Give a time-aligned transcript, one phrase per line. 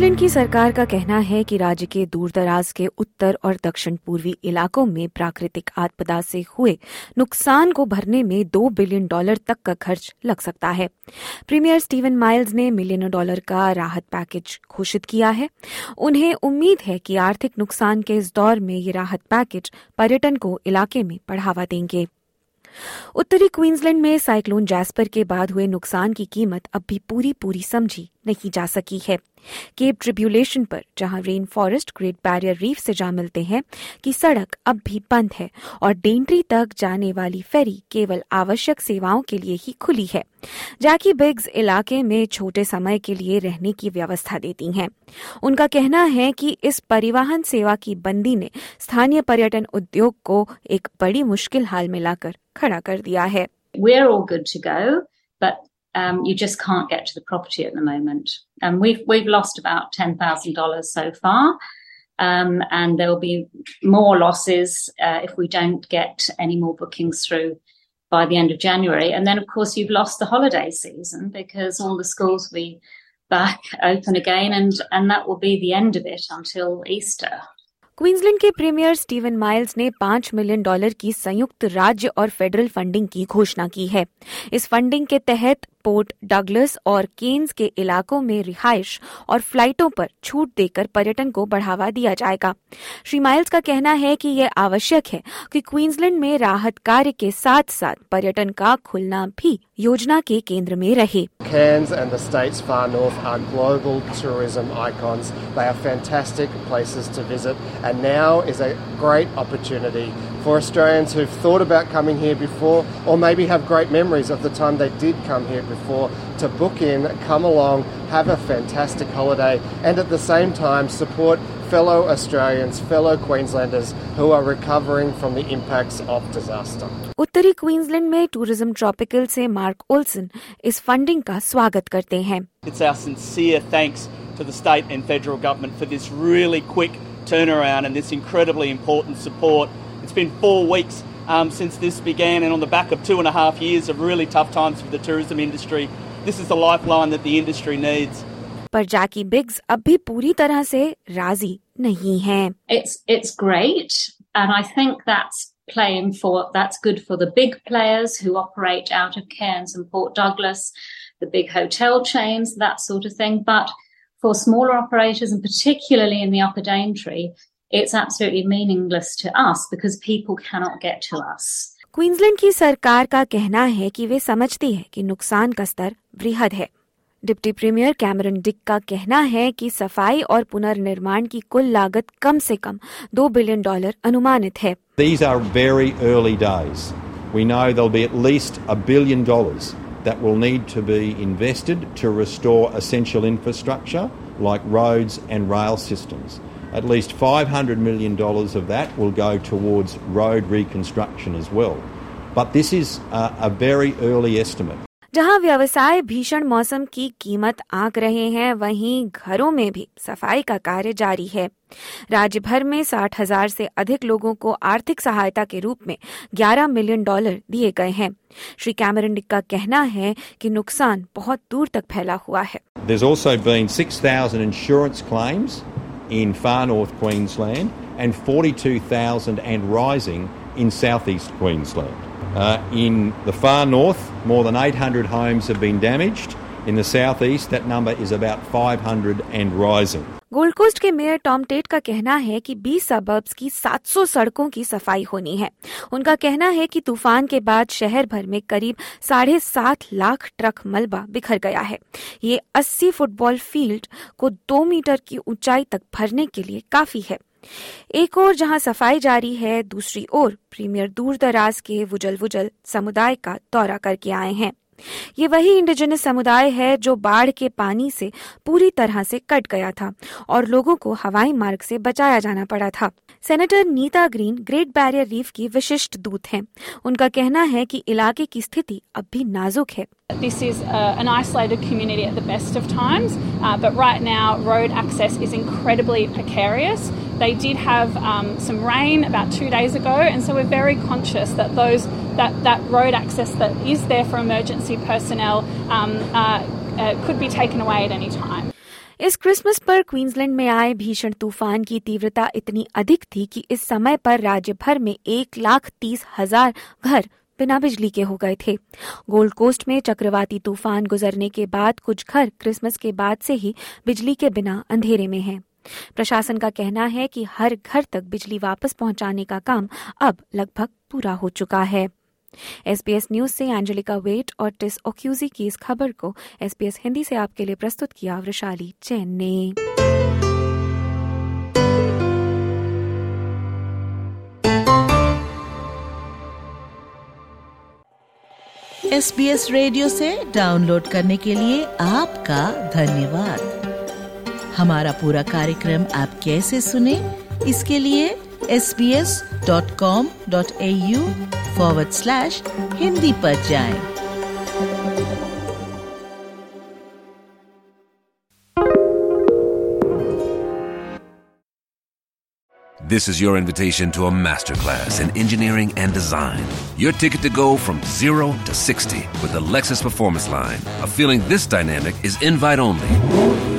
[0.00, 4.34] Queensland की सरकार का कहना है कि राज्य के दूरदराज के उत्तर और दक्षिण पूर्वी
[4.44, 6.78] इलाकों में प्राकृतिक आपदा से हुए
[7.18, 10.88] नुकसान को भरने में दो बिलियन डॉलर तक का खर्च लग सकता है।
[11.48, 15.48] प्रीमियर स्टीवन माइल्स ने मिलियन डॉलर का राहत पैकेज घोषित किया है।
[15.98, 20.60] उन्हें उम्मीद है कि आर्थिक नुकसान के इस दौर में ये राहत पैकेज पर्यटन को
[20.66, 22.06] इलाके में बढ़ावा देंगे।
[23.14, 27.62] उत्तरी क्वींसलैंड में साइक्लोन जैस्पर के बाद हुए नुकसान की कीमत अब भी पूरी पूरी
[27.62, 29.18] समझी नहीं जा सकी है।
[29.78, 33.62] केप ट्रिब्यूलेशन पर जहाँ rain forest Great Barrier Reef से जा मिलते हैं
[34.04, 35.50] कि सड़क अब भी बंद है
[35.82, 40.24] और डेंट्री तक जाने वाली फेरी केवल आवश्यक सेवाओं के लिए ही खुली है।
[40.82, 44.88] जैकी बिग्स इलाके में छोटे समय के लिए रहने की व्यवस्था देती हैं।
[45.42, 50.88] उनका कहना है कि इस परिवहन सेवा की बंदी ने स्थानीय पर्यटन उद्योग को एक
[51.00, 53.46] बड़ी मुश्किल हाल में लाकर खड़ा कर दिया है।
[53.78, 55.00] All good to go,
[55.42, 58.31] but um, you just can't get to the property at the moment.
[58.61, 61.57] And we've we've lost about ten thousand dollars so far,
[62.19, 63.45] um, and there will be
[63.83, 67.57] more losses uh, if we don't get any more bookings through
[68.09, 69.11] by the end of January.
[69.13, 72.79] And then, of course, you've lost the holiday season because all the schools will be
[73.29, 77.41] back open again, and and that will be the end of it until Easter.
[77.97, 83.07] Queensland के premier Steven Miles ने पांच million dollar की संयुक्त राज्य और federal funding
[83.07, 84.05] की घोषणा की है
[84.53, 90.08] इस फंडिंग के तहत पोर्ट डगलस और केन्स के इलाकों में रिहाइश और फ्लाइटों पर
[90.24, 92.54] छूट देकर पर्यटन को बढ़ावा दिया जाएगा
[93.04, 95.22] श्री माइल्स का कहना है कि यह आवश्यक है
[95.52, 100.76] कि क्वींसलैंड में राहत कार्य के साथ साथ पर्यटन का खुलना भी योजना के केंद्र
[100.76, 105.32] में रहे Cairns and the states far north are global tourism icons.
[105.54, 108.68] They are fantastic places to visit, and now is a
[108.98, 110.04] great opportunity
[110.43, 114.49] for Australians who've thought about coming here before, or maybe have great memories of the
[114.49, 119.59] time they did come here before, to book in, come along, have a fantastic holiday,
[119.83, 125.45] and at the same time support fellow Australians, fellow Queenslanders who are recovering from the
[125.49, 126.87] impacts of disaster.
[127.17, 130.29] उत्तरी Queensland में tourism tropical से mark Olsen
[130.71, 135.37] इस funding का स्वागत करते हैं It's our sincere thanks to the state and federal
[135.47, 139.69] government for this really quick turnaround and this incredibly important support.
[140.09, 143.27] It's been four weeks um, since this began, and on the back of two and
[143.27, 145.89] a half years of really tough times for the tourism industry,
[146.25, 148.23] this is the lifeline that the industry needs.
[148.73, 150.79] पर जैकी बिग्स अब भी पूरी तरह से
[151.17, 153.93] राजी नहीं हैं it's it's great
[154.39, 155.43] and i think that's
[155.73, 160.13] playing for that's good for the big players who operate out of cairns and port
[160.19, 160.65] douglas
[161.21, 163.71] the big hotel chains that sort of thing but
[164.25, 167.25] for smaller operators and particularly in the upper daintree
[167.71, 171.47] it's absolutely meaningless to us because people cannot get to us
[171.93, 176.53] Queensland की सरकार का कहना है कि वे समझती है कि नुकसान का स्तर वृहद
[176.53, 176.67] है
[177.23, 182.39] डिप्टी प्रीमियर कैमरन डिक का कहना है कि सफाई और पुनर्निर्माण की कुल लागत कम
[182.39, 182.79] से कम
[183.15, 186.83] दो बिलियन डॉलर अनुमानित है These are very early days.
[187.33, 189.73] We know there'll be at least a billion dollars
[190.05, 194.09] that will need to be invested to restore essential infrastructure
[194.39, 196.39] like roads and rail systems.
[196.72, 201.76] At least $500 million of that will go towards road reconstruction as well.
[202.34, 204.78] But this is a, a very early estimate.
[205.14, 210.58] जहाँ व्यवसाय भीषण मौसम की कीमत आंक रहे हैं वहीं घरों में भी सफ़ाई का
[210.58, 211.48] कार्य जारी है
[212.10, 215.96] राज्य भर में साठ हज़ार से अधिक लोगों को आर्थिक सहायता के रूप में
[216.36, 218.10] 11 मिलियन डॉलर दिए गए हैं
[218.58, 222.60] श्री कैमरन का कहना है कि नुकसान बहुत दूर तक फैला हुआ है
[226.10, 230.70] There's also been 6,000 insurance claims in far north Queensland and 42,000 and rising in
[230.70, 231.96] southeast Queensland.
[232.34, 236.36] Uh, in the far north, more than 800 homes have been damaged.
[236.70, 240.02] In the southeast, that number is about 500 and rising.
[240.32, 244.48] Gold Coast के mayor Tom Tate का कहना है कि 20 suburbs की 700 सड़कों
[244.48, 245.50] की सफ़ाई होनी है।
[245.92, 250.60] उनका कहना है कि तूफ़ान के बाद शहर भर में करीब साढ़े सात लाख ट्रक
[250.66, 251.78] मलबा बिखर गया है।
[252.24, 253.86] ये 80 फुटबॉल फ़ील्ड
[254.18, 257.18] को दो मीटर की ऊंचाई तक भरने के लिए काफ़ी है।
[257.94, 263.14] एक और जहाँ सफ़ाई जारी है दूसरी ओर प्रीमियर दूर दराज के वुजल वुजल समुदाय
[263.14, 264.52] का दौरा करके आए हैं।
[265.18, 268.12] ये वही इंडिजिनस समुदाय है जो बाढ़ के पानी से
[268.46, 269.92] पूरी तरह से कट गया था
[270.28, 272.90] और लोगों को हवाई मार्ग से बचाया जाना पड़ा था।
[273.22, 276.42] Senator Nita Green Great Barrier Reef की विशिष्ट दूत हैं।
[276.84, 279.86] उनका कहना है कि इलाके की स्थिति अब भी नाजुक है।
[280.20, 283.12] This is uh, an isolated community at the best of times,
[283.42, 286.90] uh, but right now road access is incredibly precarious.
[287.20, 291.32] They did have um, some rain about two days ago, and so we're very conscious
[291.34, 291.86] that those
[292.16, 295.40] that, that road access that is there for emergency personnel
[295.70, 296.42] um, uh,
[296.78, 298.46] uh, could be taken away at any time.
[299.00, 303.62] इस Christmas पर Queensland में आए भीषण तूफ़ान की तीव्रता इतनी अधिक थी कि इस
[303.62, 307.08] समय पर राज्य भर में एक लाख तीस हज़ार घर
[307.38, 308.56] बिना बिजली के हो गए थे
[309.10, 313.54] गोल्ड कोस्ट में चक्रवाती तूफ़ान गुजरने के बाद कुछ घर क्रिसमस के बाद से ही
[313.86, 315.40] बिजली के बिना अंधेरे में हैं
[315.96, 319.68] प्रशासन का कहना है कि हर घर तक बिजली वापस पहुँचाने का काम
[320.00, 321.88] अब लगभग पूरा हो चुका है।
[322.66, 327.14] एसबीएस न्यूज़ से एंजेलिका वेट और टिस ओक्यूजी की इस खबर को एसबीएस हिंदी से
[327.16, 329.52] आपके लिए प्रस्तुत किया वृशाली जैन ने।
[338.92, 343.59] एस रेडियो से डाउनलोड करने के लिए आपका धन्यवाद।
[344.59, 346.95] हमारा पूरा कार्यक्रम आप कैसे सुने
[347.47, 348.15] इसके लिए
[348.59, 349.35] sbs.com.au
[351.57, 352.41] forward slash
[352.79, 353.79] हिंदी पर जाएं।
[362.87, 366.43] This is your invitation to a masterclass in engineering and design.
[366.77, 370.59] Your ticket to go from zero to 60 with the Lexus Performance Line.
[370.83, 373.58] A feeling this dynamic is invite only.